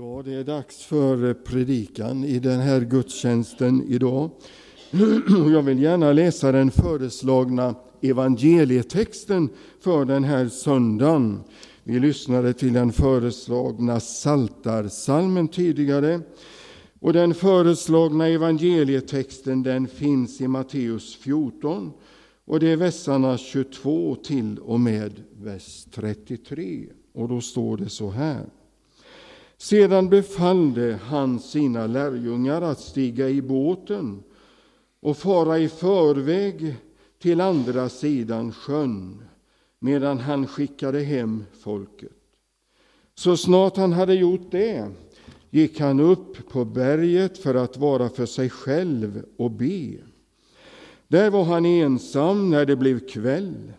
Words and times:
Ja, 0.00 0.22
det 0.24 0.34
är 0.34 0.44
dags 0.44 0.84
för 0.84 1.28
eh, 1.28 1.34
predikan 1.34 2.24
i 2.24 2.38
den 2.38 2.60
här 2.60 2.80
gudstjänsten 2.80 3.84
idag. 3.88 4.30
Jag 5.52 5.62
vill 5.62 5.82
gärna 5.82 6.12
läsa 6.12 6.52
den 6.52 6.70
föreslagna 6.70 7.74
evangelietexten 8.02 9.48
för 9.80 10.04
den 10.04 10.24
här 10.24 10.48
söndagen. 10.48 11.40
Vi 11.84 12.00
lyssnade 12.00 12.52
till 12.52 12.72
den 12.72 12.92
föreslagna 12.92 14.00
saltarsalmen 14.00 15.48
tidigare. 15.48 16.20
Och 17.00 17.12
den 17.12 17.34
föreslagna 17.34 18.28
evangelietexten 18.28 19.62
den 19.62 19.86
finns 19.86 20.40
i 20.40 20.48
Matteus 20.48 21.16
14 21.16 21.92
och 22.44 22.60
det 22.60 22.68
är 22.68 22.76
verserna 22.76 23.38
22 23.38 24.14
till 24.14 24.58
och 24.58 24.80
med 24.80 25.22
vers 25.36 25.84
33. 25.94 26.86
Och 27.14 27.28
då 27.28 27.40
står 27.40 27.76
det 27.76 27.88
så 27.88 28.10
här. 28.10 28.46
Sedan 29.58 30.08
befallde 30.08 30.98
han 31.02 31.40
sina 31.40 31.86
lärjungar 31.86 32.62
att 32.62 32.80
stiga 32.80 33.28
i 33.28 33.42
båten 33.42 34.22
och 35.00 35.16
fara 35.16 35.58
i 35.58 35.68
förväg 35.68 36.76
till 37.18 37.40
andra 37.40 37.88
sidan 37.88 38.52
sjön 38.52 39.22
medan 39.78 40.18
han 40.18 40.46
skickade 40.46 41.00
hem 41.00 41.44
folket. 41.60 42.12
Så 43.14 43.36
snart 43.36 43.76
han 43.76 43.92
hade 43.92 44.14
gjort 44.14 44.50
det 44.50 44.88
gick 45.50 45.80
han 45.80 46.00
upp 46.00 46.48
på 46.48 46.64
berget 46.64 47.38
för 47.38 47.54
att 47.54 47.76
vara 47.76 48.08
för 48.08 48.26
sig 48.26 48.50
själv 48.50 49.24
och 49.36 49.50
be. 49.50 49.94
Där 51.08 51.30
var 51.30 51.44
han 51.44 51.66
ensam 51.66 52.50
när 52.50 52.66
det 52.66 52.76
blev 52.76 53.08
kväll. 53.08 53.72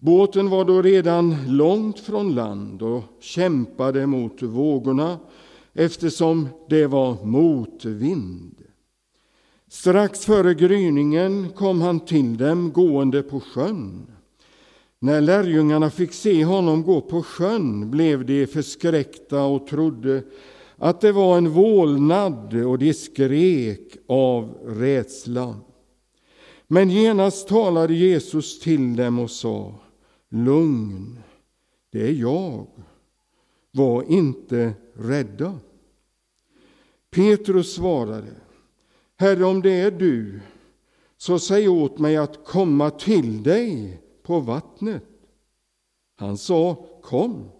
Båten 0.00 0.50
var 0.50 0.64
då 0.64 0.82
redan 0.82 1.36
långt 1.56 2.00
från 2.00 2.34
land 2.34 2.82
och 2.82 3.02
kämpade 3.20 4.06
mot 4.06 4.42
vågorna 4.42 5.18
eftersom 5.74 6.48
det 6.68 6.86
var 6.86 7.24
motvind. 7.24 8.54
Strax 9.68 10.24
före 10.24 10.54
gryningen 10.54 11.48
kom 11.56 11.80
han 11.80 12.00
till 12.00 12.36
dem 12.36 12.72
gående 12.72 13.22
på 13.22 13.40
sjön. 13.40 14.06
När 14.98 15.20
lärjungarna 15.20 15.90
fick 15.90 16.12
se 16.12 16.44
honom 16.44 16.82
gå 16.82 17.00
på 17.00 17.22
sjön 17.22 17.90
blev 17.90 18.26
de 18.26 18.46
förskräckta 18.46 19.42
och 19.44 19.66
trodde 19.66 20.22
att 20.76 21.00
det 21.00 21.12
var 21.12 21.38
en 21.38 21.50
vålnad 21.50 22.54
och 22.54 22.78
de 22.78 22.94
skrek 22.94 23.96
av 24.08 24.54
rädsla. 24.66 25.54
Men 26.66 26.90
genast 26.90 27.48
talade 27.48 27.94
Jesus 27.94 28.60
till 28.60 28.96
dem 28.96 29.18
och 29.18 29.30
sa 29.30 29.74
Lugn, 30.28 31.18
det 31.90 32.08
är 32.08 32.12
jag. 32.12 32.66
Var 33.70 34.02
inte 34.02 34.72
rädda. 34.94 35.58
Petrus 37.10 37.74
svarade 37.74 38.34
Herre, 39.16 39.44
om 39.44 39.62
det 39.62 39.72
är 39.72 39.90
du, 39.90 40.40
så 41.16 41.38
säg 41.38 41.68
åt 41.68 41.98
mig 41.98 42.16
att 42.16 42.44
komma 42.44 42.90
till 42.90 43.42
dig 43.42 44.00
på 44.22 44.40
vattnet. 44.40 45.04
Han 46.16 46.38
sa 46.38 46.88
Kom. 47.02 47.50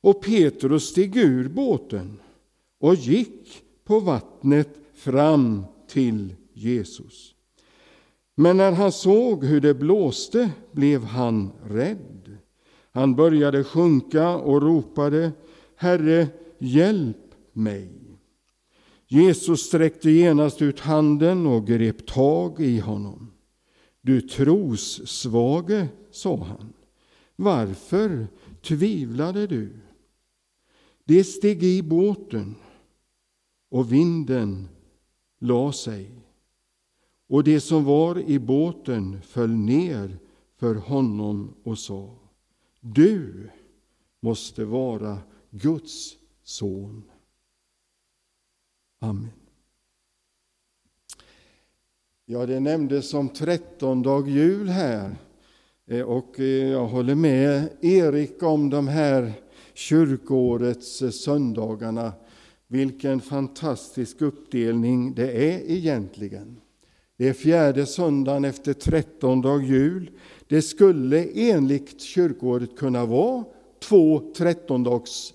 Och 0.00 0.22
Petrus 0.22 0.88
steg 0.88 1.16
ur 1.16 1.48
båten 1.48 2.20
och 2.78 2.94
gick 2.94 3.62
på 3.84 4.00
vattnet 4.00 4.68
fram 4.94 5.64
till 5.86 6.34
Jesus. 6.52 7.34
Men 8.40 8.56
när 8.56 8.72
han 8.72 8.92
såg 8.92 9.44
hur 9.44 9.60
det 9.60 9.74
blåste 9.74 10.50
blev 10.72 11.04
han 11.04 11.50
rädd. 11.64 12.38
Han 12.92 13.14
började 13.14 13.64
sjunka 13.64 14.36
och 14.36 14.62
ropade 14.62 15.32
Herre, 15.76 16.28
hjälp 16.58 17.34
mig. 17.52 17.90
Jesus 19.06 19.60
sträckte 19.60 20.10
genast 20.10 20.62
ut 20.62 20.80
handen 20.80 21.46
och 21.46 21.66
grep 21.66 22.06
tag 22.06 22.60
i 22.60 22.78
honom. 22.78 23.32
Du 24.00 24.20
trossvage, 24.20 25.86
sa 26.10 26.36
han, 26.36 26.72
varför 27.36 28.26
tvivlade 28.62 29.46
du? 29.46 29.80
Det 31.04 31.24
steg 31.24 31.64
i 31.64 31.82
båten 31.82 32.54
och 33.70 33.92
vinden 33.92 34.68
la 35.40 35.72
sig 35.72 36.27
och 37.28 37.44
det 37.44 37.60
som 37.60 37.84
var 37.84 38.18
i 38.18 38.38
båten 38.38 39.22
föll 39.22 39.50
ner 39.50 40.18
för 40.56 40.74
honom 40.74 41.54
och 41.62 41.78
sa 41.78 42.14
Du 42.80 43.50
måste 44.20 44.64
vara 44.64 45.18
Guds 45.50 46.16
son. 46.42 47.04
Amen. 49.00 49.30
Ja, 52.24 52.46
det 52.46 52.60
nämndes 52.60 53.14
om 53.14 53.28
trettondag 53.28 54.28
jul 54.28 54.68
här. 54.68 55.16
Eh, 55.86 56.02
och 56.02 56.40
eh, 56.40 56.46
jag 56.46 56.86
håller 56.86 57.14
med 57.14 57.68
Erik 57.80 58.42
om 58.42 58.70
de 58.70 58.88
här 58.88 59.32
kyrkårets 59.74 61.02
eh, 61.02 61.10
söndagarna. 61.10 62.12
Vilken 62.66 63.20
fantastisk 63.20 64.20
uppdelning 64.20 65.14
det 65.14 65.32
är 65.52 65.70
egentligen. 65.70 66.60
Det 67.18 67.28
är 67.28 67.32
fjärde 67.32 67.86
söndagen 67.86 68.44
efter 68.44 68.72
trettondag 68.72 69.62
jul. 69.62 70.10
Det 70.48 70.62
skulle 70.62 71.24
enligt 71.24 72.00
kyrkåret 72.00 72.76
kunna 72.76 73.06
vara 73.06 73.44
två, 73.82 74.32
trettondags, 74.36 75.34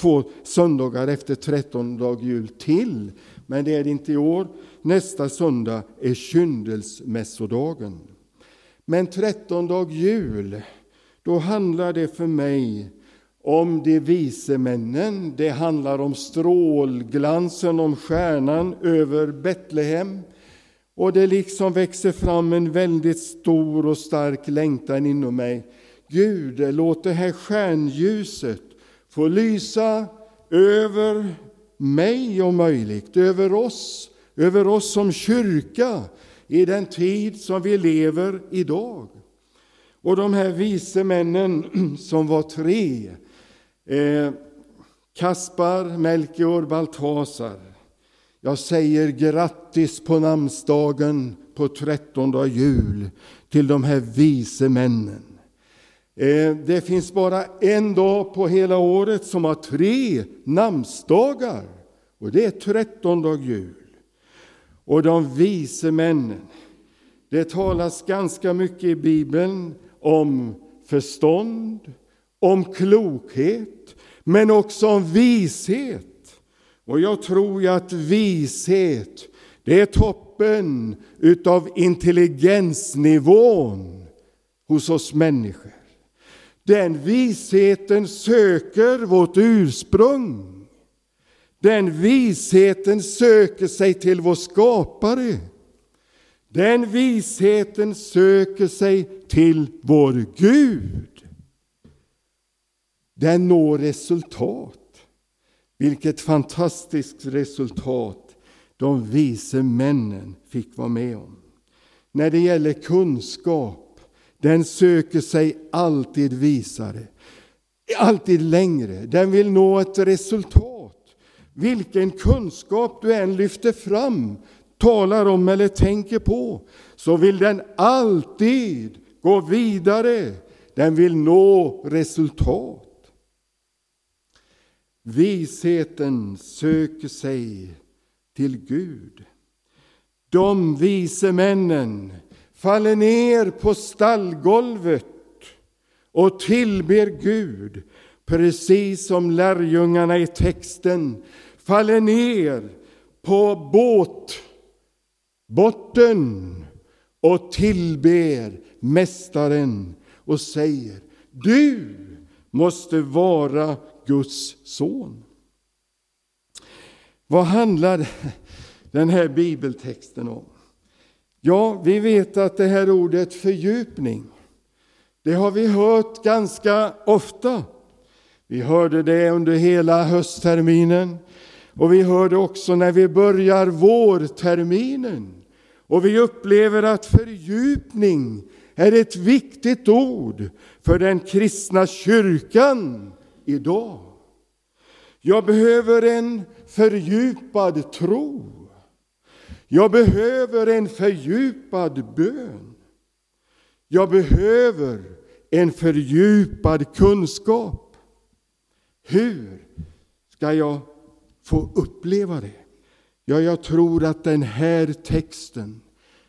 två 0.00 0.24
söndagar 0.42 1.08
efter 1.08 1.34
trettondag 1.34 2.18
jul 2.22 2.48
till, 2.48 3.12
men 3.46 3.64
det 3.64 3.74
är 3.74 3.84
det 3.84 3.90
inte 3.90 4.12
i 4.12 4.16
år. 4.16 4.48
Nästa 4.82 5.28
söndag 5.28 5.82
är 6.00 6.14
kyndelsmässodagen. 6.14 8.00
Men 8.84 9.06
trettondag 9.06 9.90
jul, 9.90 10.62
då 11.22 11.38
handlar 11.38 11.92
det 11.92 12.16
för 12.16 12.26
mig 12.26 12.90
om 13.44 13.82
de 13.82 14.00
vise 14.00 14.58
männen. 14.58 15.34
Det 15.36 15.48
handlar 15.48 15.98
om 15.98 16.14
strålglansen, 16.14 17.80
om 17.80 17.96
stjärnan 17.96 18.74
över 18.82 19.26
Betlehem. 19.26 20.20
Och 20.94 21.12
det 21.12 21.26
liksom 21.26 21.72
växer 21.72 22.12
fram 22.12 22.52
en 22.52 22.72
väldigt 22.72 23.18
stor 23.18 23.86
och 23.86 23.98
stark 23.98 24.48
längtan 24.48 25.06
inom 25.06 25.36
mig. 25.36 25.66
Gud, 26.08 26.74
låt 26.74 27.04
det 27.04 27.12
här 27.12 27.32
stjärnljuset 27.32 28.62
få 29.08 29.28
lysa 29.28 30.06
över 30.50 31.34
mig 31.76 32.42
om 32.42 32.56
möjligt, 32.56 33.16
över 33.16 33.52
oss, 33.52 34.10
över 34.36 34.66
oss 34.66 34.92
som 34.92 35.12
kyrka 35.12 36.02
i 36.46 36.64
den 36.64 36.86
tid 36.86 37.40
som 37.40 37.62
vi 37.62 37.78
lever 37.78 38.42
idag. 38.50 39.08
Och 40.02 40.16
de 40.16 40.34
här 40.34 40.48
vise 40.48 41.04
männen 41.04 41.64
som 41.98 42.26
var 42.26 42.42
tre, 42.42 43.10
eh, 43.86 44.32
Kaspar, 45.14 45.98
Melchior, 45.98 46.62
Baltasar, 46.62 47.71
jag 48.44 48.58
säger 48.58 49.08
grattis 49.08 50.00
på 50.00 50.18
namnsdagen 50.18 51.36
på 51.54 51.68
trettonde 51.68 52.48
jul 52.48 53.10
till 53.48 53.66
de 53.66 53.84
här 53.84 54.00
vise 54.00 54.68
männen. 54.68 55.24
Eh, 56.16 56.56
det 56.56 56.86
finns 56.86 57.12
bara 57.12 57.44
en 57.60 57.94
dag 57.94 58.34
på 58.34 58.48
hela 58.48 58.76
året 58.76 59.24
som 59.24 59.44
har 59.44 59.54
tre 59.54 60.24
namnsdagar 60.44 61.64
och 62.18 62.32
det 62.32 62.44
är 62.44 62.50
trettondag 62.50 63.36
jul. 63.36 63.74
Och 64.84 65.02
de 65.02 65.34
vise 65.34 65.90
männen, 65.90 66.40
det 67.30 67.50
talas 67.50 68.02
ganska 68.06 68.52
mycket 68.52 68.84
i 68.84 68.96
Bibeln 68.96 69.74
om 70.00 70.54
förstånd, 70.86 71.80
om 72.38 72.64
klokhet, 72.64 73.94
men 74.24 74.50
också 74.50 74.86
om 74.86 75.04
vishet. 75.04 76.06
Och 76.84 77.00
jag 77.00 77.22
tror 77.22 77.62
ju 77.62 77.68
att 77.68 77.92
vishet, 77.92 79.28
det 79.64 79.80
är 79.80 79.86
toppen 79.86 80.96
utav 81.18 81.68
intelligensnivån 81.76 84.04
hos 84.68 84.90
oss 84.90 85.14
människor. 85.14 85.72
Den 86.64 87.04
visheten 87.04 88.08
söker 88.08 88.98
vårt 88.98 89.36
ursprung. 89.36 90.48
Den 91.58 92.00
visheten 92.00 93.02
söker 93.02 93.66
sig 93.66 93.94
till 93.94 94.20
vår 94.20 94.34
skapare. 94.34 95.38
Den 96.48 96.90
visheten 96.90 97.94
söker 97.94 98.66
sig 98.66 99.08
till 99.28 99.66
vår 99.82 100.24
Gud. 100.36 101.08
Den 103.14 103.48
når 103.48 103.78
resultat. 103.78 104.81
Vilket 105.82 106.20
fantastiskt 106.20 107.26
resultat 107.26 108.36
de 108.76 109.10
vise 109.10 109.62
männen 109.62 110.36
fick 110.48 110.76
vara 110.76 110.88
med 110.88 111.16
om. 111.16 111.36
När 112.12 112.30
det 112.30 112.38
gäller 112.38 112.72
kunskap, 112.72 114.00
den 114.42 114.64
söker 114.64 115.20
sig 115.20 115.58
alltid 115.72 116.32
visare. 116.32 117.06
alltid 117.98 118.42
längre. 118.42 119.06
Den 119.06 119.30
vill 119.30 119.50
nå 119.50 119.78
ett 119.78 119.98
resultat. 119.98 120.96
Vilken 121.54 122.10
kunskap 122.10 123.02
du 123.02 123.14
än 123.14 123.36
lyfter 123.36 123.72
fram, 123.72 124.36
talar 124.78 125.26
om 125.26 125.48
eller 125.48 125.68
tänker 125.68 126.18
på, 126.18 126.60
så 126.96 127.16
vill 127.16 127.38
den 127.38 127.62
alltid 127.76 128.98
gå 129.22 129.40
vidare. 129.40 130.32
Den 130.74 130.94
vill 130.94 131.16
nå 131.16 131.82
resultat. 131.84 132.81
Visheten 135.02 136.36
söker 136.38 137.08
sig 137.08 137.74
till 138.36 138.56
Gud. 138.56 139.24
De 140.30 140.76
vise 140.76 141.32
männen 141.32 142.12
faller 142.54 142.96
ner 142.96 143.50
på 143.50 143.74
stallgolvet 143.74 145.06
och 146.12 146.40
tillber 146.40 147.06
Gud, 147.22 147.82
precis 148.26 149.06
som 149.06 149.30
lärjungarna 149.30 150.18
i 150.18 150.26
texten 150.26 151.22
faller 151.58 152.00
ner 152.00 152.68
på 153.22 153.70
båtbotten 155.48 156.64
och 157.20 157.52
tillber 157.52 158.60
Mästaren 158.80 159.94
och 160.24 160.40
säger 160.40 161.00
Du 161.30 161.96
måste 162.50 163.00
vara 163.00 163.76
Guds 164.06 164.56
son. 164.64 165.24
Vad 167.26 167.44
handlar 167.44 168.08
den 168.90 169.08
här 169.08 169.28
bibeltexten 169.28 170.28
om? 170.28 170.44
Ja, 171.40 171.82
vi 171.84 172.00
vet 172.00 172.36
att 172.36 172.56
det 172.56 172.66
här 172.66 172.90
ordet 172.90 173.34
fördjupning, 173.34 174.24
det 175.22 175.32
har 175.32 175.50
vi 175.50 175.66
hört 175.66 176.24
ganska 176.24 176.94
ofta. 177.06 177.64
Vi 178.46 178.60
hörde 178.60 179.02
det 179.02 179.30
under 179.30 179.52
hela 179.52 180.04
höstterminen 180.04 181.18
och 181.74 181.92
vi 181.92 182.02
hör 182.02 182.28
det 182.28 182.36
också 182.36 182.74
när 182.74 182.92
vi 182.92 183.08
börjar 183.08 183.66
vårterminen. 183.66 185.34
Och 185.86 186.04
vi 186.04 186.18
upplever 186.18 186.82
att 186.82 187.06
fördjupning 187.06 188.42
är 188.74 188.92
ett 188.92 189.16
viktigt 189.16 189.88
ord 189.88 190.50
för 190.82 190.98
den 190.98 191.20
kristna 191.20 191.86
kyrkan 191.86 193.12
idag. 193.44 194.12
Jag 195.20 195.44
behöver 195.44 196.02
en 196.02 196.42
fördjupad 196.66 197.92
tro. 197.92 198.52
Jag 199.68 199.90
behöver 199.90 200.66
en 200.66 200.88
fördjupad 200.88 202.14
bön. 202.14 202.74
Jag 203.88 204.10
behöver 204.10 205.04
en 205.50 205.72
fördjupad 205.72 206.96
kunskap. 206.96 207.96
Hur 209.02 209.66
ska 210.32 210.52
jag 210.52 210.80
få 211.44 211.70
uppleva 211.74 212.40
det? 212.40 212.62
Ja, 213.24 213.40
jag 213.40 213.62
tror 213.62 214.04
att 214.04 214.24
den 214.24 214.42
här 214.42 214.92
texten 214.92 215.80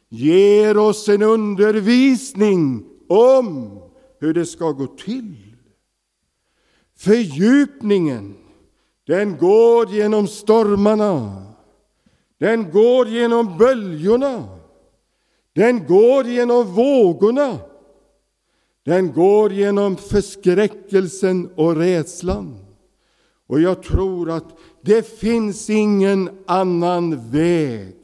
ger 0.09 0.77
oss 0.77 1.09
en 1.09 1.21
undervisning 1.21 2.85
om 3.07 3.79
hur 4.19 4.33
det 4.33 4.45
ska 4.45 4.71
gå 4.71 4.87
till. 4.87 5.52
Fördjupningen, 7.03 8.35
den 9.07 9.37
går 9.37 9.89
genom 9.89 10.27
stormarna. 10.27 11.43
Den 12.39 12.71
går 12.71 13.07
genom 13.07 13.57
böljorna. 13.57 14.43
Den 15.53 15.87
går 15.87 16.25
genom 16.25 16.73
vågorna. 16.73 17.59
Den 18.85 19.13
går 19.13 19.53
genom 19.53 19.97
förskräckelsen 19.97 21.49
och 21.55 21.75
rädslan. 21.75 22.55
Och 23.47 23.61
jag 23.61 23.83
tror 23.83 24.29
att 24.29 24.57
det 24.81 25.19
finns 25.19 25.69
ingen 25.69 26.29
annan 26.45 27.31
väg 27.31 27.95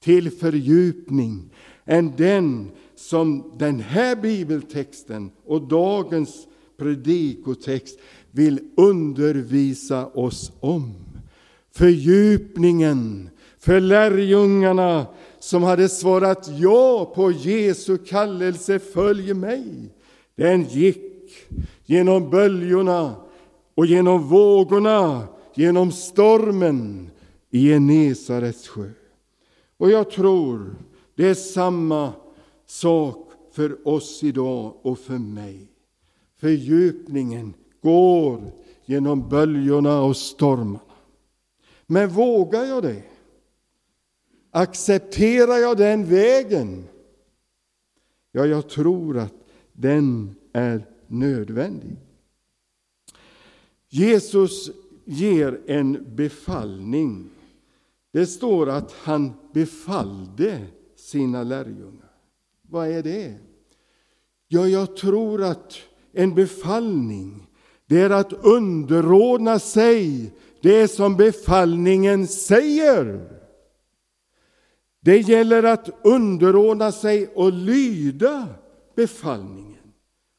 till 0.00 0.30
fördjupning 0.30 1.54
än 1.84 2.16
den 2.16 2.70
som 2.94 3.52
den 3.58 3.80
här 3.80 4.16
bibeltexten 4.16 5.30
och 5.44 5.68
dagens 5.68 6.46
predikotext 6.78 7.98
vill 8.38 8.60
undervisa 8.76 10.06
oss 10.06 10.52
om. 10.60 10.94
Fördjupningen 11.74 13.30
för 13.58 13.80
lärjungarna 13.80 15.06
som 15.38 15.62
hade 15.62 15.88
svarat 15.88 16.48
ja 16.58 17.12
på 17.14 17.30
Jesu 17.30 17.98
kallelse, 17.98 18.78
följ 18.78 19.34
mig. 19.34 19.64
Den 20.34 20.64
gick 20.64 21.02
genom 21.84 22.30
böljorna 22.30 23.14
och 23.74 23.86
genom 23.86 24.28
vågorna, 24.28 25.28
genom 25.54 25.92
stormen 25.92 27.10
i 27.50 27.68
Genesarets 27.68 28.68
sjö. 28.68 28.90
Och 29.76 29.90
jag 29.90 30.10
tror 30.10 30.76
det 31.14 31.28
är 31.28 31.34
samma 31.34 32.12
sak 32.66 33.30
för 33.52 33.88
oss 33.88 34.22
idag 34.22 34.76
och 34.82 34.98
för 34.98 35.18
mig. 35.18 35.72
Fördjupningen 36.40 37.54
går 37.82 38.52
genom 38.84 39.28
böljorna 39.28 40.00
och 40.00 40.16
stormarna. 40.16 40.80
Men 41.86 42.08
vågar 42.08 42.64
jag 42.64 42.82
det? 42.82 43.02
Accepterar 44.50 45.56
jag 45.56 45.76
den 45.76 46.04
vägen? 46.04 46.84
Ja, 48.32 48.46
jag 48.46 48.68
tror 48.68 49.18
att 49.18 49.34
den 49.72 50.34
är 50.52 50.86
nödvändig. 51.06 51.96
Jesus 53.88 54.70
ger 55.04 55.60
en 55.66 56.16
befallning. 56.16 57.30
Det 58.12 58.26
står 58.26 58.68
att 58.68 58.92
han 58.92 59.32
befallde 59.52 60.66
sina 60.96 61.42
lärjungar. 61.42 62.12
Vad 62.62 62.88
är 62.88 63.02
det? 63.02 63.38
Ja, 64.48 64.68
jag 64.68 64.96
tror 64.96 65.42
att 65.42 65.76
en 66.12 66.34
befallning 66.34 67.47
det 67.88 68.00
är 68.00 68.10
att 68.10 68.32
underordna 68.32 69.58
sig 69.58 70.32
det 70.60 70.88
som 70.88 71.16
befallningen 71.16 72.26
säger. 72.26 73.28
Det 75.00 75.18
gäller 75.18 75.62
att 75.62 75.90
underordna 76.04 76.92
sig 76.92 77.28
och 77.34 77.52
lyda 77.52 78.48
befallningen. 78.96 79.92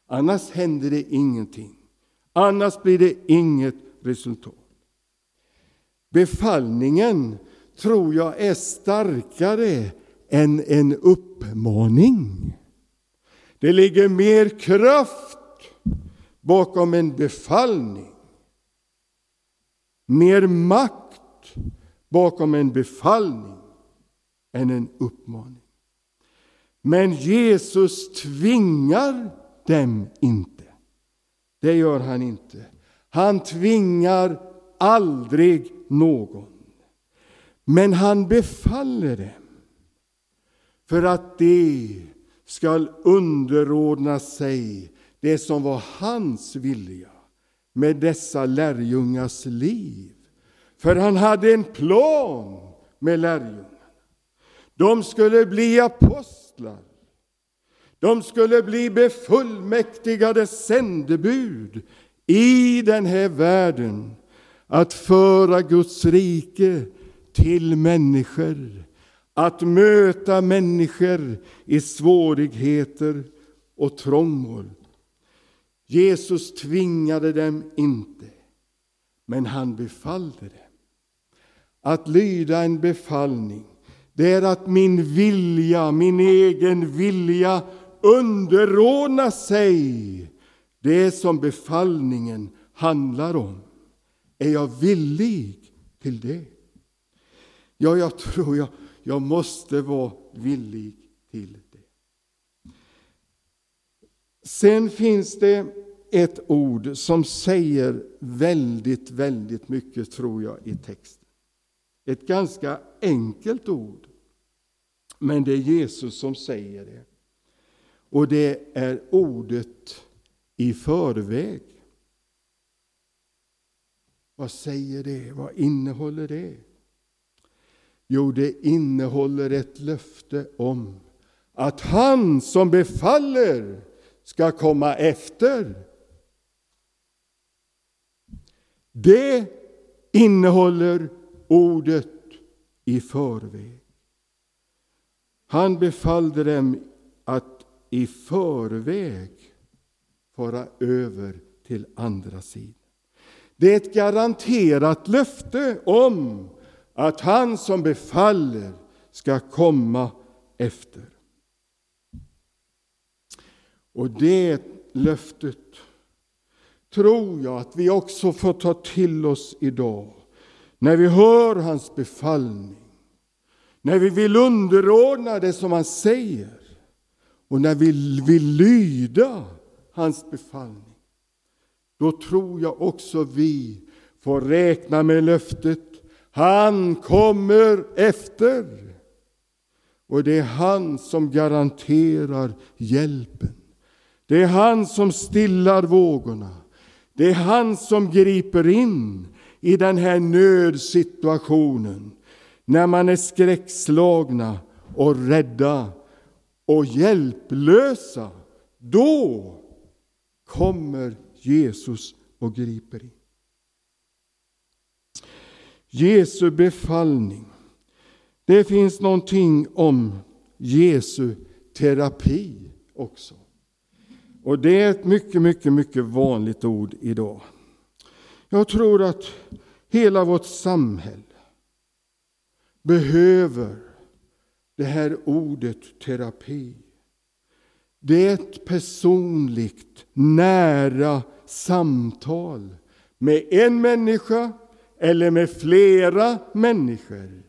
Annars 0.07 0.49
händer 0.49 0.89
det 0.89 1.01
ingenting. 1.09 1.75
Annars 2.33 2.81
blir 2.81 2.99
det 2.99 3.15
inget 3.27 3.75
resultat. 4.03 4.53
Befallningen 6.11 7.37
tror 7.77 8.15
jag 8.15 8.41
är 8.41 8.53
starkare 8.53 9.91
än 10.29 10.63
en 10.67 10.95
uppmaning. 10.95 12.53
Det 13.59 13.73
ligger 13.73 14.09
mer 14.09 14.59
kraft 14.59 15.38
bakom 16.49 16.93
en 16.93 17.15
befallning. 17.15 18.13
Mer 20.05 20.47
makt 20.47 21.55
bakom 22.09 22.53
en 22.53 22.71
befallning 22.71 23.57
än 24.53 24.69
en 24.69 24.89
uppmaning. 24.97 25.61
Men 26.81 27.13
Jesus 27.13 28.11
tvingar 28.13 29.31
dem 29.67 30.07
inte. 30.21 30.63
Det 31.61 31.73
gör 31.73 31.99
han 31.99 32.21
inte. 32.21 32.65
Han 33.09 33.39
tvingar 33.39 34.41
aldrig 34.77 35.73
någon. 35.87 36.53
Men 37.63 37.93
han 37.93 38.27
befaller 38.27 39.17
dem 39.17 39.47
för 40.85 41.03
att 41.03 41.37
de 41.37 42.01
skall 42.45 42.89
underordna 43.03 44.19
sig 44.19 44.91
det 45.21 45.37
som 45.37 45.63
var 45.63 45.83
hans 45.85 46.55
vilja 46.55 47.09
med 47.73 47.95
dessa 47.95 48.45
lärjungars 48.45 49.45
liv. 49.45 50.11
För 50.77 50.95
han 50.95 51.17
hade 51.17 51.53
en 51.53 51.63
plan 51.63 52.73
med 52.99 53.19
lärjungarna. 53.19 53.65
De 54.75 55.03
skulle 55.03 55.45
bli 55.45 55.79
apostlar. 55.79 56.83
De 57.99 58.23
skulle 58.23 58.63
bli 58.63 58.89
befullmäktigade 58.89 60.47
sändebud 60.47 61.81
i 62.27 62.81
den 62.81 63.05
här 63.05 63.29
världen 63.29 64.11
att 64.67 64.93
föra 64.93 65.61
Guds 65.61 66.05
rike 66.05 66.85
till 67.33 67.75
människor, 67.75 68.83
att 69.33 69.61
möta 69.61 70.41
människor 70.41 71.37
i 71.65 71.81
svårigheter 71.81 73.23
och 73.77 73.97
trångmål. 73.97 74.69
Jesus 75.91 76.53
tvingade 76.53 77.33
dem 77.33 77.71
inte, 77.77 78.29
men 79.25 79.45
han 79.45 79.75
befallde 79.75 80.39
dem. 80.39 80.49
Att 81.81 82.07
lyda 82.07 82.63
en 82.63 82.79
befallning, 82.79 83.65
det 84.13 84.31
är 84.31 84.41
att 84.41 84.67
min 84.67 85.03
vilja, 85.03 85.91
min 85.91 86.19
egen 86.19 86.91
vilja 86.97 87.61
underordna 88.01 89.31
sig 89.31 90.31
det 90.79 91.11
som 91.11 91.39
befallningen 91.39 92.49
handlar 92.73 93.35
om. 93.35 93.61
Är 94.37 94.49
jag 94.49 94.79
villig 94.79 95.73
till 96.01 96.19
det? 96.19 96.45
Ja, 97.77 97.97
jag 97.97 98.17
tror 98.17 98.57
jag, 98.57 98.67
jag 99.03 99.21
måste 99.21 99.81
vara 99.81 100.11
villig 100.33 100.95
till 101.31 101.53
det. 101.53 101.68
Sen 104.43 104.89
finns 104.89 105.39
det 105.39 105.65
ett 106.11 106.39
ord 106.47 106.97
som 106.97 107.23
säger 107.23 108.05
väldigt, 108.19 109.11
väldigt 109.11 109.69
mycket, 109.69 110.11
tror 110.11 110.43
jag, 110.43 110.57
i 110.63 110.75
texten. 110.75 111.25
Ett 112.05 112.27
ganska 112.27 112.79
enkelt 113.01 113.69
ord, 113.69 114.07
men 115.19 115.43
det 115.43 115.53
är 115.53 115.57
Jesus 115.57 116.19
som 116.19 116.35
säger 116.35 116.85
det. 116.85 117.05
Och 118.09 118.27
det 118.27 118.59
är 118.73 119.01
ordet 119.09 120.05
i 120.57 120.73
förväg. 120.73 121.61
Vad 124.35 124.51
säger 124.51 125.03
det? 125.03 125.31
Vad 125.31 125.55
innehåller 125.55 126.27
det? 126.27 126.57
Jo, 128.07 128.31
det 128.31 128.65
innehåller 128.65 129.49
ett 129.49 129.79
löfte 129.79 130.47
om 130.57 130.99
att 131.53 131.81
han 131.81 132.41
som 132.41 132.71
befaller 132.71 133.81
ska 134.29 134.51
komma 134.51 134.95
efter. 134.95 135.85
Det 138.91 139.45
innehåller 140.11 141.09
ordet 141.47 142.07
i 142.85 143.01
förväg. 143.01 143.79
Han 145.47 145.79
befallde 145.79 146.43
dem 146.43 146.83
att 147.23 147.65
i 147.89 148.07
förväg 148.07 149.31
fara 150.35 150.67
över 150.79 151.39
till 151.67 151.85
andra 151.95 152.41
sidan. 152.41 152.73
Det 153.55 153.73
är 153.73 153.77
ett 153.77 153.93
garanterat 153.93 155.07
löfte 155.07 155.79
om 155.85 156.49
att 156.93 157.21
han 157.21 157.57
som 157.57 157.83
befaller 157.83 158.71
ska 159.11 159.39
komma 159.39 160.11
efter. 160.57 161.18
Och 163.99 164.11
det 164.11 164.61
löftet 164.91 165.57
tror 166.93 167.41
jag 167.41 167.57
att 167.57 167.75
vi 167.75 167.89
också 167.89 168.33
får 168.33 168.53
ta 168.53 168.73
till 168.73 169.25
oss 169.25 169.55
idag 169.59 170.13
när 170.77 170.97
vi 170.97 171.07
hör 171.07 171.55
hans 171.55 171.95
befallning, 171.95 172.75
när 173.81 173.99
vi 173.99 174.09
vill 174.09 174.35
underordna 174.35 175.39
det 175.39 175.53
som 175.53 175.71
han 175.71 175.83
säger 175.83 176.59
och 177.47 177.61
när 177.61 177.75
vi 177.75 177.91
vill 178.27 178.45
lyda 178.45 179.45
hans 179.93 180.31
befallning. 180.31 180.95
Då 181.99 182.11
tror 182.11 182.61
jag 182.61 182.81
också 182.81 183.23
vi 183.23 183.81
får 184.23 184.41
räkna 184.41 185.03
med 185.03 185.23
löftet 185.23 185.83
han 186.31 186.95
kommer 186.95 187.85
efter. 187.95 188.93
Och 190.07 190.23
det 190.23 190.37
är 190.37 190.43
han 190.43 190.97
som 190.97 191.31
garanterar 191.31 192.53
hjälpen. 192.77 193.58
Det 194.29 194.43
är 194.43 194.47
han 194.47 194.85
som 194.85 195.11
stillar 195.11 195.83
vågorna. 195.83 196.57
Det 197.13 197.29
är 197.29 197.33
han 197.33 197.77
som 197.77 198.11
griper 198.11 198.67
in 198.67 199.27
i 199.59 199.77
den 199.77 199.97
här 199.97 200.19
nödsituationen 200.19 202.11
när 202.65 202.87
man 202.87 203.09
är 203.09 203.15
skräckslagna 203.15 204.59
och 204.95 205.27
rädda 205.27 205.91
och 206.65 206.85
hjälplösa. 206.85 208.31
Då 208.77 209.55
kommer 210.45 211.15
Jesus 211.39 212.15
och 212.39 212.55
griper 212.55 213.03
in. 213.03 213.11
Jesu 215.87 216.51
befallning. 216.51 217.45
Det 218.45 218.63
finns 218.63 218.99
någonting 218.99 219.67
om 219.73 220.19
Jesu 220.57 221.35
terapi 221.77 222.71
också. 222.95 223.38
Och 224.43 224.59
det 224.59 224.81
är 224.81 224.91
ett 224.91 225.05
mycket, 225.05 225.41
mycket, 225.41 225.73
mycket 225.73 226.03
vanligt 226.03 226.65
ord 226.65 226.95
idag. 227.01 227.41
Jag 228.49 228.67
tror 228.67 229.03
att 229.03 229.23
hela 229.89 230.23
vårt 230.23 230.45
samhälle 230.45 231.23
behöver 232.83 233.75
det 234.77 234.83
här 234.83 235.17
ordet 235.25 235.99
terapi. 236.05 236.75
Det 237.99 238.27
är 238.27 238.33
ett 238.33 238.65
personligt, 238.65 240.05
nära 240.13 241.21
samtal 241.45 242.75
med 243.17 243.43
en 243.51 243.81
människa 243.81 244.51
eller 244.99 245.31
med 245.31 245.49
flera 245.49 246.37
människor. 246.53 247.43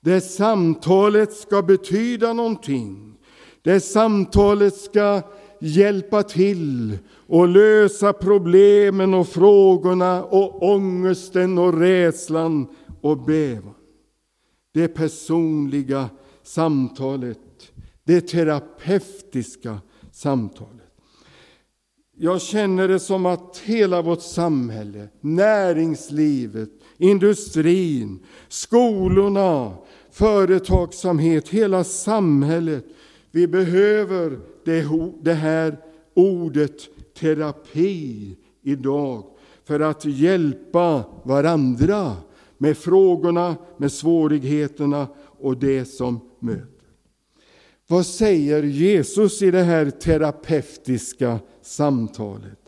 Där 0.00 0.20
samtalet 0.20 1.32
ska 1.32 1.62
betyda 1.62 2.32
någonting. 2.32 3.18
Där 3.62 3.78
samtalet 3.78 4.76
ska 4.76 5.22
hjälpa 5.62 6.22
till 6.22 6.98
och 7.26 7.48
lösa 7.48 8.12
problemen 8.12 9.14
och 9.14 9.28
frågorna 9.28 10.24
och 10.24 10.62
ångesten 10.62 11.58
och 11.58 11.78
rädslan 11.78 12.66
och 13.00 13.18
bävan. 13.18 13.74
Det 14.74 14.88
personliga 14.88 16.10
samtalet, 16.42 17.38
det 18.04 18.20
terapeutiska 18.20 19.78
samtalet. 20.12 20.82
Jag 22.16 22.42
känner 22.42 22.88
det 22.88 23.00
som 23.00 23.26
att 23.26 23.60
hela 23.64 24.02
vårt 24.02 24.22
samhälle, 24.22 25.08
näringslivet, 25.20 26.68
industrin, 26.98 28.18
skolorna, 28.48 29.72
företagsamhet, 30.10 31.48
hela 31.48 31.84
samhället. 31.84 32.84
Vi 33.32 33.46
behöver 33.46 34.40
det, 34.64 34.86
det 35.22 35.34
här 35.34 35.76
ordet 36.14 36.80
terapi 37.14 38.36
idag 38.62 39.24
för 39.64 39.80
att 39.80 40.04
hjälpa 40.04 41.04
varandra 41.24 42.16
med 42.58 42.78
frågorna, 42.78 43.56
med 43.76 43.92
svårigheterna 43.92 45.08
och 45.18 45.56
det 45.56 45.84
som 45.84 46.20
möter. 46.38 46.68
Vad 47.86 48.06
säger 48.06 48.62
Jesus 48.62 49.42
i 49.42 49.50
det 49.50 49.62
här 49.62 49.90
terapeutiska 49.90 51.40
samtalet? 51.62 52.58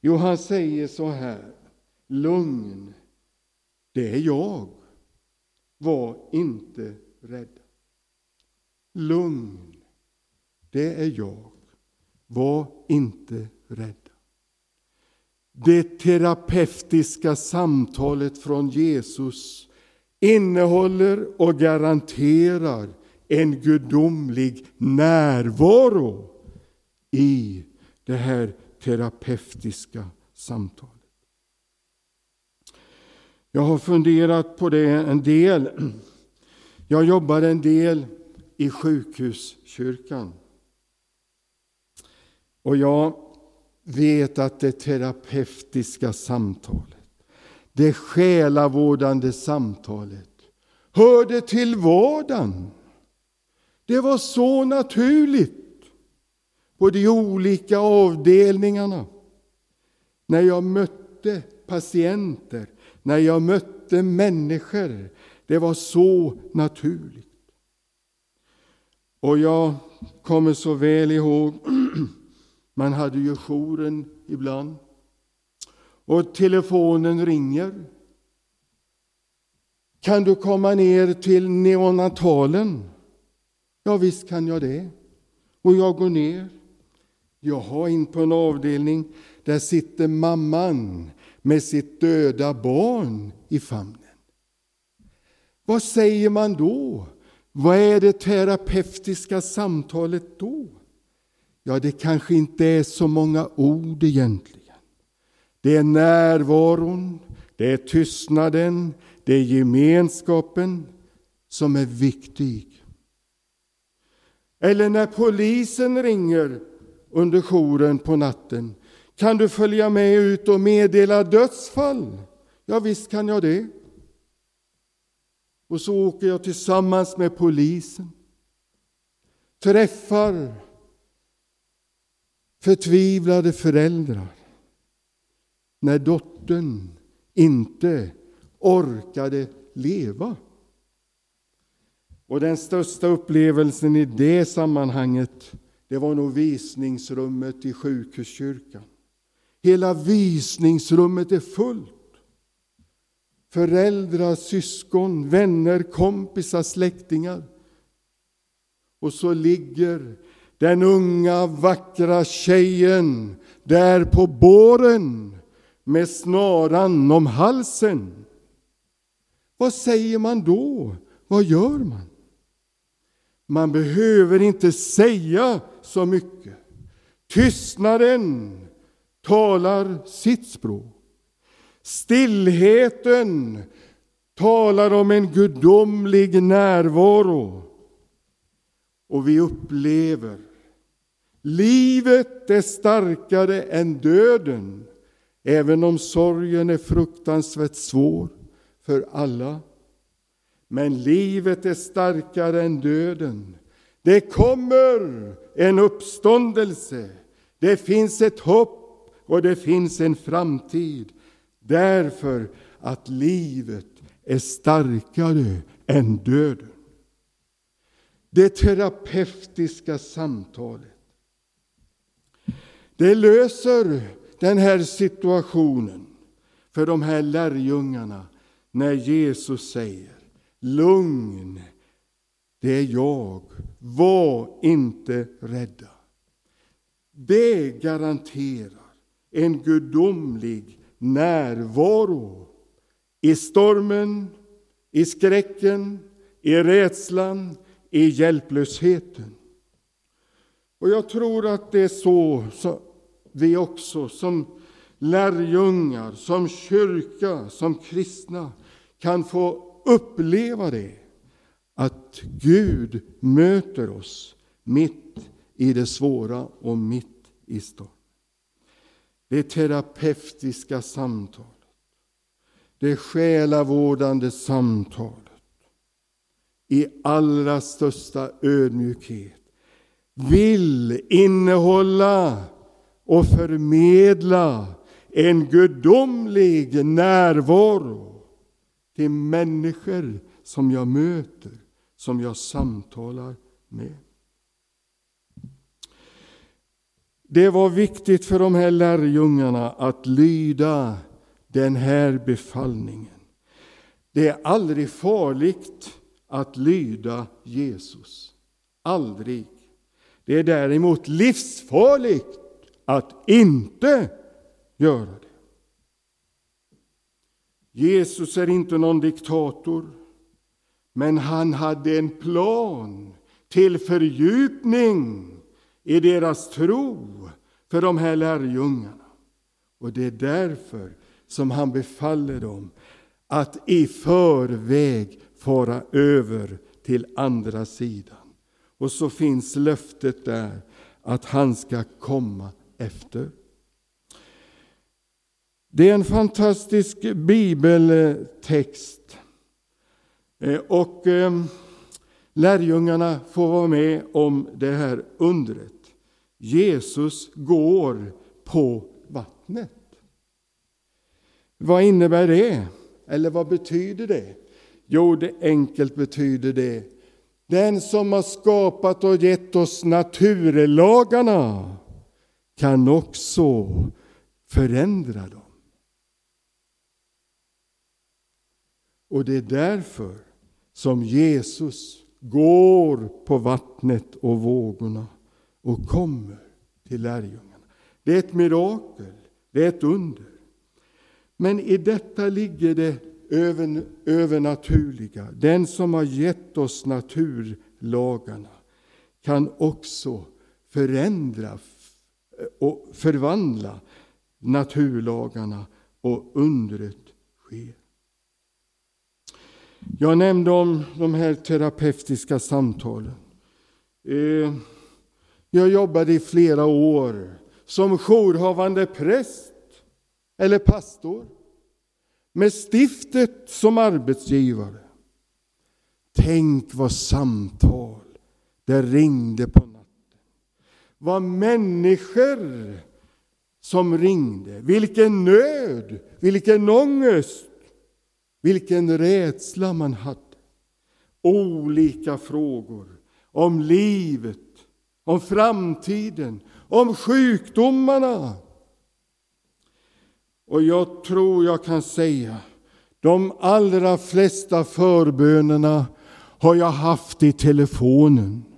Jo, 0.00 0.16
han 0.16 0.38
säger 0.38 0.86
så 0.86 1.08
här. 1.08 1.54
Lugn, 2.08 2.94
det 3.92 4.10
är 4.10 4.18
jag. 4.18 4.68
Var 5.78 6.16
inte 6.32 6.94
rädd. 7.20 7.58
Lugn, 8.94 9.69
det 10.70 10.94
är 10.94 11.18
jag. 11.18 11.52
Var 12.26 12.66
inte 12.88 13.48
rädd. 13.68 13.94
Det 15.52 15.98
terapeutiska 15.98 17.36
samtalet 17.36 18.38
från 18.38 18.68
Jesus 18.68 19.68
innehåller 20.20 21.40
och 21.42 21.58
garanterar 21.58 22.88
en 23.28 23.60
gudomlig 23.60 24.66
närvaro 24.76 26.30
i 27.10 27.64
det 28.04 28.16
här 28.16 28.54
terapeutiska 28.84 30.06
samtalet. 30.34 30.94
Jag 33.52 33.62
har 33.62 33.78
funderat 33.78 34.56
på 34.56 34.68
det 34.68 34.90
en 34.90 35.22
del. 35.22 35.92
Jag 36.88 37.04
jobbar 37.04 37.42
en 37.42 37.60
del 37.60 38.06
i 38.56 38.70
sjukhuskyrkan. 38.70 40.32
Och 42.62 42.76
jag 42.76 43.14
vet 43.84 44.38
att 44.38 44.60
det 44.60 44.72
terapeutiska 44.72 46.12
samtalet, 46.12 46.96
det 47.72 47.92
själavårdande 47.92 49.32
samtalet, 49.32 50.28
hörde 50.92 51.40
till 51.40 51.76
vardagen. 51.76 52.70
Det 53.84 54.00
var 54.00 54.18
så 54.18 54.64
naturligt 54.64 55.84
på 56.78 56.90
de 56.90 57.08
olika 57.08 57.78
avdelningarna. 57.78 59.06
När 60.26 60.40
jag 60.40 60.64
mötte 60.64 61.42
patienter 61.66 62.66
när 63.02 63.18
jag 63.18 63.42
mötte 63.42 64.02
människor. 64.02 65.10
Det 65.46 65.58
var 65.58 65.74
så 65.74 66.38
naturligt. 66.54 67.26
Och 69.20 69.38
jag 69.38 69.74
kommer 70.22 70.52
så 70.52 70.74
väl 70.74 71.10
ihåg, 71.10 71.54
man 72.80 72.92
hade 72.92 73.18
ju 73.18 73.36
jouren 73.36 74.04
ibland. 74.26 74.76
Och 76.04 76.34
telefonen 76.34 77.26
ringer. 77.26 77.84
Kan 80.00 80.24
du 80.24 80.34
komma 80.34 80.74
ner 80.74 81.14
till 81.14 81.48
neonatalen? 81.48 82.90
Ja, 83.82 83.96
visst 83.96 84.28
kan 84.28 84.46
jag 84.46 84.60
det. 84.60 84.88
Och 85.62 85.74
jag 85.74 85.96
går 85.96 86.08
ner. 86.08 86.48
Jag 87.40 87.60
har 87.60 87.88
in 87.88 88.06
på 88.06 88.20
en 88.20 88.32
avdelning. 88.32 89.12
Där 89.44 89.58
sitter 89.58 90.08
mamman 90.08 91.10
med 91.42 91.62
sitt 91.62 92.00
döda 92.00 92.54
barn 92.54 93.32
i 93.48 93.60
famnen. 93.60 94.18
Vad 95.64 95.82
säger 95.82 96.30
man 96.30 96.54
då? 96.54 97.06
Vad 97.52 97.76
är 97.76 98.00
det 98.00 98.20
terapeutiska 98.20 99.40
samtalet 99.40 100.38
då? 100.38 100.79
Ja, 101.62 101.78
det 101.78 102.00
kanske 102.00 102.34
inte 102.34 102.64
är 102.64 102.82
så 102.82 103.08
många 103.08 103.48
ord 103.56 104.02
egentligen. 104.02 104.76
Det 105.60 105.76
är 105.76 105.82
närvaron, 105.82 107.18
det 107.56 107.72
är 107.72 107.76
tystnaden, 107.76 108.94
det 109.24 109.34
är 109.34 109.42
gemenskapen 109.42 110.86
som 111.48 111.76
är 111.76 111.86
viktig. 111.86 112.84
Eller 114.60 114.88
när 114.88 115.06
polisen 115.06 116.02
ringer 116.02 116.60
under 117.10 117.42
jouren 117.42 117.98
på 117.98 118.16
natten. 118.16 118.74
Kan 119.14 119.36
du 119.36 119.48
följa 119.48 119.90
med 119.90 120.14
ut 120.16 120.48
och 120.48 120.60
meddela 120.60 121.24
dödsfall? 121.24 122.18
Ja, 122.66 122.80
visst 122.80 123.10
kan 123.10 123.28
jag 123.28 123.42
det. 123.42 123.66
Och 125.68 125.80
så 125.80 126.06
åker 126.06 126.26
jag 126.26 126.44
tillsammans 126.44 127.16
med 127.16 127.36
polisen. 127.36 128.12
Träffar 129.62 130.54
förtvivlade 132.60 133.52
föräldrar. 133.52 134.28
När 135.80 135.98
dottern 135.98 136.90
inte 137.34 138.10
orkade 138.58 139.46
leva. 139.74 140.36
Och 142.26 142.40
den 142.40 142.56
största 142.56 143.06
upplevelsen 143.06 143.96
i 143.96 144.04
det 144.04 144.44
sammanhanget, 144.44 145.52
det 145.88 145.98
var 145.98 146.14
nog 146.14 146.32
visningsrummet 146.32 147.64
i 147.64 147.72
sjukhuskyrkan. 147.72 148.82
Hela 149.62 149.94
visningsrummet 149.94 151.32
är 151.32 151.40
fullt. 151.40 151.90
Föräldrar, 153.52 154.34
syskon, 154.34 155.28
vänner, 155.28 155.82
kompisar, 155.82 156.62
släktingar. 156.62 157.42
Och 159.00 159.14
så 159.14 159.34
ligger 159.34 160.16
den 160.60 160.82
unga 160.82 161.46
vackra 161.46 162.24
tjejen 162.24 163.36
där 163.64 164.04
på 164.04 164.26
båren 164.26 165.36
med 165.84 166.08
snaran 166.08 167.10
om 167.10 167.26
halsen. 167.26 168.24
Vad 169.56 169.74
säger 169.74 170.18
man 170.18 170.44
då? 170.44 170.96
Vad 171.28 171.44
gör 171.44 171.78
man? 171.78 172.10
Man 173.46 173.72
behöver 173.72 174.42
inte 174.42 174.72
säga 174.72 175.60
så 175.82 176.06
mycket. 176.06 176.54
Tystnaden 177.32 178.52
talar 179.26 180.06
sitt 180.06 180.48
språk. 180.48 180.96
Stillheten 181.82 183.62
talar 184.34 184.92
om 184.92 185.10
en 185.10 185.32
gudomlig 185.32 186.42
närvaro. 186.42 187.62
Och 189.08 189.28
vi 189.28 189.40
upplever 189.40 190.49
livet 191.42 192.50
är 192.50 192.60
starkare 192.60 193.62
än 193.62 193.94
döden, 193.94 194.84
även 195.44 195.84
om 195.84 195.98
sorgen 195.98 196.70
är 196.70 196.78
fruktansvärt 196.78 197.74
svår 197.74 198.28
för 198.82 199.06
alla. 199.12 199.60
Men 200.68 201.02
livet 201.02 201.66
är 201.66 201.74
starkare 201.74 202.62
än 202.62 202.80
döden. 202.80 203.56
Det 204.02 204.20
kommer 204.20 205.34
en 205.56 205.78
uppståndelse. 205.78 207.10
Det 207.58 207.76
finns 207.76 208.20
ett 208.20 208.40
hopp 208.40 208.80
och 209.26 209.42
det 209.42 209.56
finns 209.56 210.00
en 210.00 210.16
framtid. 210.16 211.12
Därför 211.58 212.50
att 212.78 213.08
livet 213.08 213.86
är 214.24 214.38
starkare 214.38 215.56
än 215.86 216.16
döden. 216.16 216.72
Det 218.30 218.48
terapeutiska 218.48 219.98
samtalet. 219.98 220.99
Det 223.00 223.14
löser 223.14 224.02
den 224.38 224.58
här 224.58 224.78
situationen 224.78 226.06
för 226.74 226.86
de 226.86 227.02
här 227.02 227.22
lärjungarna 227.22 228.26
när 228.70 228.92
Jesus 228.92 229.72
säger 229.72 230.18
Lugn, 230.60 231.60
det 232.60 232.70
är 232.72 232.82
jag. 232.82 233.42
Var 233.78 234.58
inte 234.62 235.26
rädda. 235.40 235.88
Det 237.12 237.82
garanterar 237.82 238.92
en 239.30 239.62
gudomlig 239.62 240.78
närvaro 240.98 242.48
i 243.20 243.34
stormen, 243.34 244.26
i 244.90 245.04
skräcken, 245.04 245.98
i 246.42 246.56
rädslan, 246.56 247.56
i 247.90 248.08
hjälplösheten. 248.08 249.34
Och 250.78 250.88
jag 250.88 251.08
tror 251.08 251.46
att 251.46 251.72
det 251.72 251.80
är 251.80 251.88
så, 251.88 252.44
så 252.52 252.80
vi 253.32 253.56
också 253.56 254.08
som 254.08 254.46
lärjungar, 254.98 256.12
som 256.12 256.48
kyrka, 256.48 257.48
som 257.48 257.74
kristna 257.74 258.52
kan 258.98 259.24
få 259.24 259.72
uppleva 259.86 260.70
det. 260.70 260.96
Att 261.74 262.20
Gud 262.22 263.02
möter 263.20 263.90
oss 263.90 264.36
mitt 264.64 265.30
i 265.54 265.72
det 265.72 265.86
svåra 265.86 266.46
och 266.46 266.78
mitt 266.78 267.06
i 267.46 267.60
stormen. 267.60 267.94
Det 269.28 269.42
terapeutiska 269.42 270.82
samtalet. 270.82 271.48
Det 272.78 272.96
själavårdande 272.96 274.30
samtalet. 274.30 275.16
I 276.68 276.86
allra 277.04 277.60
största 277.60 278.30
ödmjukhet 278.42 279.40
vill 280.14 281.00
innehålla 281.08 282.44
och 283.10 283.26
förmedla 283.26 284.66
en 285.08 285.46
gudomlig 285.46 286.84
närvaro 286.84 288.22
till 288.96 289.10
människor 289.10 290.20
som 290.42 290.70
jag 290.70 290.86
möter, 290.86 291.52
som 291.96 292.20
jag 292.20 292.36
samtalar 292.36 293.36
med. 293.68 293.96
Det 297.28 297.48
var 297.48 297.68
viktigt 297.68 298.24
för 298.24 298.38
de 298.38 298.54
här 298.54 298.70
lärjungarna 298.70 299.70
att 299.70 300.06
lyda 300.06 300.98
den 301.46 301.76
här 301.76 302.22
befallningen. 302.26 303.20
Det 304.12 304.28
är 304.28 304.40
aldrig 304.44 304.90
farligt 304.90 305.90
att 306.28 306.56
lyda 306.56 307.26
Jesus. 307.44 308.34
Aldrig. 308.82 309.46
Det 310.24 310.38
är 310.38 310.42
däremot 310.42 311.08
livsfarligt 311.08 312.39
att 312.96 313.24
inte 313.26 314.10
göra 314.76 315.06
det. 315.06 315.28
Jesus 317.72 318.36
är 318.36 318.50
inte 318.50 318.78
någon 318.78 319.00
diktator, 319.00 319.90
men 320.92 321.18
han 321.18 321.52
hade 321.52 321.98
en 321.98 322.08
plan 322.08 323.14
till 323.48 323.78
fördjupning 323.78 325.32
i 325.84 326.00
deras 326.00 326.50
tro 326.50 327.28
för 327.70 327.80
de 327.80 327.98
här 327.98 328.16
lärjungarna. 328.16 329.04
Och 329.80 329.92
det 329.92 330.04
är 330.04 330.10
därför 330.10 330.92
som 331.26 331.50
han 331.50 331.72
befaller 331.72 332.40
dem 332.40 332.70
att 333.26 333.68
i 333.68 333.86
förväg 333.86 335.20
fara 335.38 335.82
över 335.92 336.58
till 336.82 337.06
andra 337.16 337.64
sidan. 337.64 338.16
Och 338.78 338.92
så 338.92 339.10
finns 339.10 339.56
löftet 339.56 340.24
där 340.24 340.62
att 341.02 341.24
han 341.24 341.54
ska 341.54 341.84
komma 341.98 342.48
efter. 342.80 343.30
Det 345.72 345.90
är 345.90 345.94
en 345.94 346.04
fantastisk 346.04 347.14
bibeltext. 347.14 349.16
Eh, 350.40 350.60
och 350.68 351.06
eh, 351.06 351.44
lärjungarna 352.34 353.20
får 353.30 353.48
vara 353.48 353.66
med 353.66 354.02
om 354.12 354.48
det 354.54 354.70
här 354.70 355.04
undret. 355.18 355.72
Jesus 356.38 357.30
går 357.34 358.12
på 358.44 358.84
vattnet. 359.08 359.70
Vad 361.58 361.82
innebär 361.82 362.26
det? 362.26 362.66
Eller 363.06 363.30
vad 363.30 363.48
betyder 363.48 364.06
det? 364.06 364.34
Jo, 364.86 365.16
det 365.16 365.32
enkelt 365.42 365.94
betyder 365.94 366.52
det. 366.52 366.84
Den 367.46 367.80
som 367.80 368.12
har 368.12 368.22
skapat 368.22 369.04
och 369.04 369.16
gett 369.16 369.56
oss 369.56 369.84
naturlagarna 369.84 371.76
kan 372.60 372.88
också 372.88 373.68
förändra 374.46 375.28
dem. 375.28 375.40
Och 379.10 379.24
det 379.24 379.36
är 379.36 379.42
därför 379.42 380.14
som 380.72 381.02
Jesus 381.02 382.02
går 382.20 383.08
på 383.26 383.38
vattnet 383.38 384.16
och 384.16 384.40
vågorna 384.40 385.06
och 385.62 385.86
kommer 385.86 386.38
till 386.88 387.02
lärjungarna. 387.02 387.66
Det 388.02 388.14
är 388.14 388.18
ett 388.18 388.34
mirakel, 388.34 389.12
det 389.50 389.64
är 389.64 389.68
ett 389.68 389.84
under. 389.84 390.30
Men 391.36 391.60
i 391.60 391.76
detta 391.76 392.28
ligger 392.28 392.74
det 392.74 392.96
över, 393.30 393.84
övernaturliga. 394.04 395.28
Den 395.32 395.66
som 395.66 395.94
har 395.94 396.02
gett 396.02 396.58
oss 396.58 396.86
naturlagarna 396.86 398.56
kan 399.22 399.50
också 399.58 400.24
förändra 400.68 401.58
och 402.60 402.88
förvandla 402.92 403.80
naturlagarna 404.38 405.66
och 406.00 406.30
undret 406.34 406.96
sker. 407.38 407.74
Jag 409.98 410.18
nämnde 410.18 410.50
om 410.50 410.84
de 410.98 411.14
här 411.14 411.34
terapeutiska 411.34 412.38
samtalen. 412.38 413.14
Eh, 414.04 414.54
jag 415.50 415.68
jobbade 415.68 416.12
i 416.12 416.20
flera 416.20 416.64
år 416.64 417.38
som 417.64 417.98
jourhavande 417.98 418.86
präst 418.86 419.52
eller 420.38 420.58
pastor 420.58 421.26
med 422.32 422.52
stiftet 422.52 423.50
som 423.50 423.78
arbetsgivare. 423.78 424.80
Tänk 426.14 426.74
vad 426.74 426.92
samtal 426.92 428.00
det 428.64 428.82
ringde 428.82 429.48
på 429.48 429.66
natten 429.66 429.79
var 431.02 431.20
människor 431.20 432.80
som 433.60 433.98
ringde. 433.98 434.60
Vilken 434.60 435.24
nöd, 435.24 436.00
vilken 436.20 436.68
ångest, 436.68 437.46
vilken 438.42 438.98
rädsla 438.98 439.72
man 439.72 439.94
hade. 439.94 440.20
Olika 441.22 442.18
frågor 442.18 442.86
om 443.32 443.60
livet, 443.60 444.38
om 445.04 445.20
framtiden, 445.20 446.40
om 446.68 446.94
sjukdomarna. 446.94 448.32
Och 450.46 450.62
jag 450.62 451.04
tror 451.04 451.44
jag 451.44 451.64
kan 451.64 451.82
säga, 451.82 452.36
de 453.00 453.32
allra 453.40 453.98
flesta 453.98 454.64
förbönerna 454.64 455.86
har 456.38 456.54
jag 456.54 456.70
haft 456.70 457.22
i 457.22 457.32
telefonen. 457.32 458.49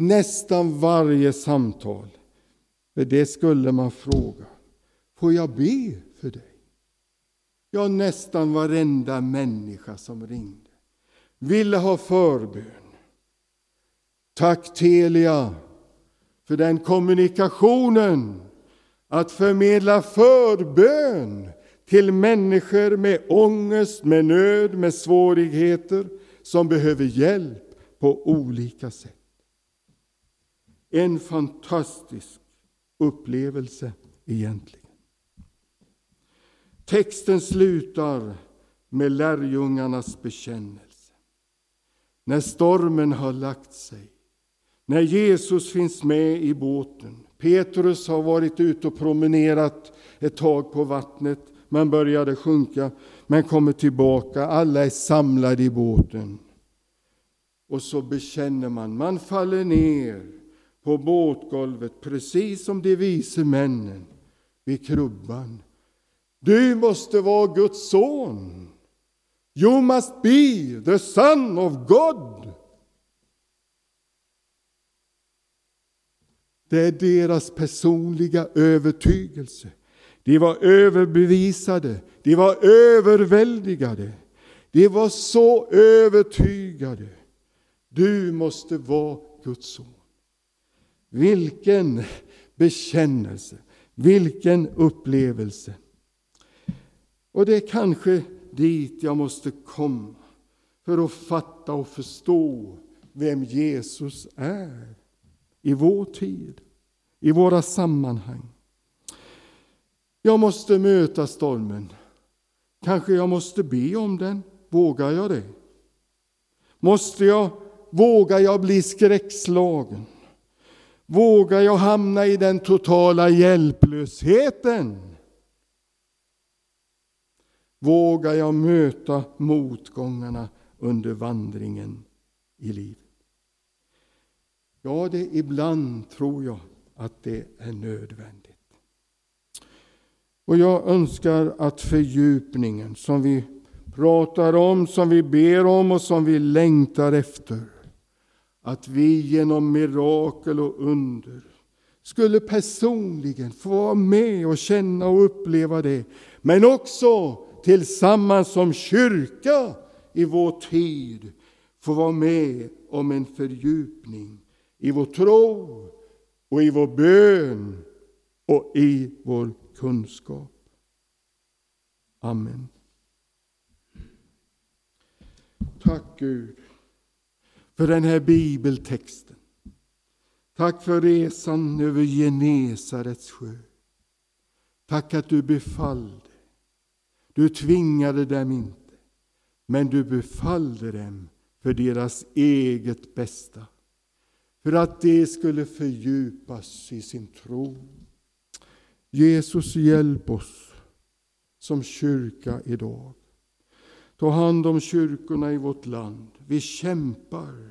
Nästan 0.00 0.78
varje 0.78 1.32
samtal. 1.32 2.08
För 2.94 3.04
det 3.04 3.26
skulle 3.26 3.72
man 3.72 3.90
fråga. 3.90 4.44
Får 5.18 5.32
jag 5.32 5.50
be 5.50 5.92
för 6.20 6.30
dig? 6.30 6.54
Ja, 7.70 7.88
nästan 7.88 8.52
varenda 8.52 9.20
människa 9.20 9.96
som 9.96 10.26
ringde 10.26 10.70
ville 11.38 11.76
ha 11.76 11.96
förbön. 11.96 12.64
Tack 14.34 14.74
Telia 14.74 15.54
för 16.48 16.56
den 16.56 16.78
kommunikationen. 16.78 18.42
Att 19.08 19.32
förmedla 19.32 20.02
förbön 20.02 21.48
till 21.88 22.12
människor 22.12 22.96
med 22.96 23.22
ångest, 23.28 24.04
med 24.04 24.24
nöd, 24.24 24.74
med 24.74 24.94
svårigheter 24.94 26.06
som 26.42 26.68
behöver 26.68 27.04
hjälp 27.04 27.74
på 27.98 28.28
olika 28.28 28.90
sätt. 28.90 29.19
En 30.90 31.18
fantastisk 31.18 32.40
upplevelse 32.98 33.92
egentligen. 34.26 34.86
Texten 36.84 37.40
slutar 37.40 38.34
med 38.88 39.12
lärjungarnas 39.12 40.22
bekännelse. 40.22 41.12
När 42.24 42.40
stormen 42.40 43.12
har 43.12 43.32
lagt 43.32 43.72
sig, 43.72 44.12
när 44.86 45.00
Jesus 45.00 45.72
finns 45.72 46.02
med 46.02 46.42
i 46.42 46.54
båten. 46.54 47.16
Petrus 47.38 48.08
har 48.08 48.22
varit 48.22 48.60
ute 48.60 48.86
och 48.86 48.98
promenerat 48.98 49.92
ett 50.18 50.36
tag 50.36 50.72
på 50.72 50.84
vattnet, 50.84 51.38
men 51.68 51.90
började 51.90 52.36
sjunka, 52.36 52.90
men 53.26 53.42
kommer 53.42 53.72
tillbaka. 53.72 54.46
Alla 54.46 54.84
är 54.84 54.90
samlade 54.90 55.62
i 55.62 55.70
båten. 55.70 56.38
Och 57.68 57.82
så 57.82 58.02
bekänner 58.02 58.68
man, 58.68 58.96
man 58.96 59.18
faller 59.18 59.64
ner 59.64 60.39
på 60.84 60.98
båtgolvet, 60.98 62.00
precis 62.00 62.64
som 62.64 62.82
de 62.82 62.96
vise 62.96 63.44
männen 63.44 64.06
vid 64.64 64.86
krubban. 64.86 65.62
Du 66.40 66.74
måste 66.74 67.20
vara 67.20 67.54
Guds 67.54 67.90
son. 67.90 68.68
You 69.54 69.80
must 69.80 70.22
be 70.22 70.82
the 70.84 70.98
son 70.98 71.58
of 71.58 71.72
God. 71.88 72.52
Det 76.68 76.80
är 76.80 76.92
deras 76.92 77.50
personliga 77.50 78.48
övertygelse. 78.54 79.68
De 80.22 80.38
var 80.38 80.64
överbevisade, 80.64 82.00
de 82.22 82.34
var 82.34 82.64
överväldigade. 82.64 84.12
De 84.70 84.88
var 84.88 85.08
så 85.08 85.66
övertygade. 85.70 87.08
Du 87.88 88.32
måste 88.32 88.78
vara 88.78 89.18
Guds 89.44 89.66
son. 89.66 89.94
Vilken 91.10 92.02
bekännelse, 92.54 93.56
vilken 93.94 94.68
upplevelse. 94.68 95.74
Och 97.32 97.46
det 97.46 97.56
är 97.56 97.68
kanske 97.68 98.22
dit 98.50 99.02
jag 99.02 99.16
måste 99.16 99.50
komma 99.50 100.14
för 100.84 101.04
att 101.04 101.10
fatta 101.10 101.72
och 101.72 101.88
förstå 101.88 102.76
vem 103.12 103.44
Jesus 103.44 104.28
är 104.36 104.94
i 105.62 105.74
vår 105.74 106.04
tid, 106.04 106.60
i 107.20 107.32
våra 107.32 107.62
sammanhang. 107.62 108.48
Jag 110.22 110.40
måste 110.40 110.78
möta 110.78 111.26
stormen. 111.26 111.92
Kanske 112.84 113.12
jag 113.12 113.28
måste 113.28 113.62
be 113.62 113.96
om 113.96 114.18
den. 114.18 114.42
Vågar 114.68 115.10
jag 115.10 115.30
det? 115.30 115.42
Måste 116.78 117.24
jag, 117.24 117.50
vågar 117.90 118.38
jag 118.38 118.60
bli 118.60 118.82
skräckslagen? 118.82 120.06
Vågar 121.12 121.60
jag 121.60 121.76
hamna 121.76 122.26
i 122.26 122.36
den 122.36 122.60
totala 122.60 123.28
hjälplösheten? 123.28 124.98
Vågar 127.78 128.32
jag 128.32 128.54
möta 128.54 129.24
motgångarna 129.36 130.48
under 130.78 131.12
vandringen 131.12 132.04
i 132.58 132.72
livet? 132.72 132.98
Ja, 134.82 135.08
det 135.12 135.36
ibland 135.36 136.10
tror 136.10 136.44
jag 136.44 136.58
att 136.96 137.22
det 137.22 137.46
är 137.58 137.72
nödvändigt. 137.72 138.56
Och 140.44 140.56
jag 140.56 140.88
önskar 140.88 141.54
att 141.58 141.80
fördjupningen 141.80 142.96
som 142.96 143.22
vi 143.22 143.44
pratar 143.94 144.56
om, 144.56 144.86
som 144.86 145.08
vi 145.08 145.22
ber 145.22 145.66
om 145.66 145.92
och 145.92 146.02
som 146.02 146.24
vi 146.24 146.38
längtar 146.38 147.12
efter 147.12 147.79
att 148.62 148.88
vi 148.88 149.20
genom 149.20 149.72
mirakel 149.72 150.60
och 150.60 150.74
under 150.78 151.40
skulle 152.02 152.40
personligen 152.40 153.50
få 153.50 153.68
vara 153.68 153.94
med 153.94 154.46
och 154.46 154.58
känna 154.58 155.06
och 155.06 155.24
uppleva 155.24 155.82
det. 155.82 156.04
Men 156.40 156.64
också 156.64 157.38
tillsammans 157.62 158.48
som 158.48 158.72
kyrka 158.72 159.74
i 160.12 160.24
vår 160.24 160.60
tid 160.60 161.32
få 161.80 161.94
vara 161.94 162.12
med 162.12 162.68
om 162.90 163.10
en 163.10 163.26
fördjupning 163.26 164.38
i 164.78 164.90
vår 164.90 165.04
tro 165.04 165.86
och 166.48 166.62
i 166.62 166.70
vår 166.70 166.86
bön 166.86 167.84
och 168.46 168.72
i 168.74 169.10
vår 169.24 169.50
kunskap. 169.76 170.52
Amen. 172.20 172.68
Tack 175.82 176.02
Gud 176.18 176.56
för 177.80 177.86
den 177.86 178.04
här 178.04 178.20
bibeltexten. 178.20 179.36
Tack 180.56 180.82
för 180.82 181.00
resan 181.00 181.80
över 181.80 182.04
Genesarets 182.04 183.30
sjö. 183.30 183.56
Tack 184.86 185.14
att 185.14 185.28
du 185.28 185.42
befallde. 185.42 186.30
Du 187.32 187.48
tvingade 187.48 188.24
dem 188.24 188.52
inte, 188.52 188.94
men 189.66 189.86
du 189.86 190.04
befallde 190.04 190.92
dem 190.92 191.28
för 191.62 191.74
deras 191.74 192.24
eget 192.34 193.14
bästa. 193.14 193.66
För 194.62 194.72
att 194.72 195.00
de 195.00 195.26
skulle 195.26 195.66
fördjupas 195.66 196.92
i 196.92 197.02
sin 197.02 197.26
tro. 197.26 197.88
Jesus, 199.10 199.76
hjälp 199.76 200.30
oss 200.30 200.72
som 201.58 201.82
kyrka 201.82 202.60
idag. 202.64 203.14
Ta 204.20 204.30
hand 204.30 204.66
om 204.66 204.80
kyrkorna 204.80 205.52
i 205.52 205.56
vårt 205.56 205.86
land. 205.86 206.28
Vi 206.46 206.60
kämpar 206.60 207.70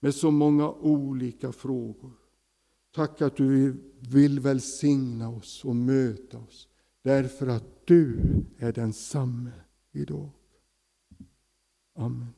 med 0.00 0.14
så 0.14 0.30
många 0.30 0.70
olika 0.70 1.52
frågor. 1.52 2.12
Tack 2.94 3.22
att 3.22 3.36
du 3.36 3.76
vill 4.00 4.40
välsigna 4.40 5.28
oss 5.28 5.64
och 5.64 5.76
möta 5.76 6.38
oss, 6.38 6.68
därför 7.02 7.46
att 7.46 7.86
du 7.86 8.20
är 8.58 8.72
densamme 8.72 9.50
idag. 9.92 10.30
Amen. 11.94 12.37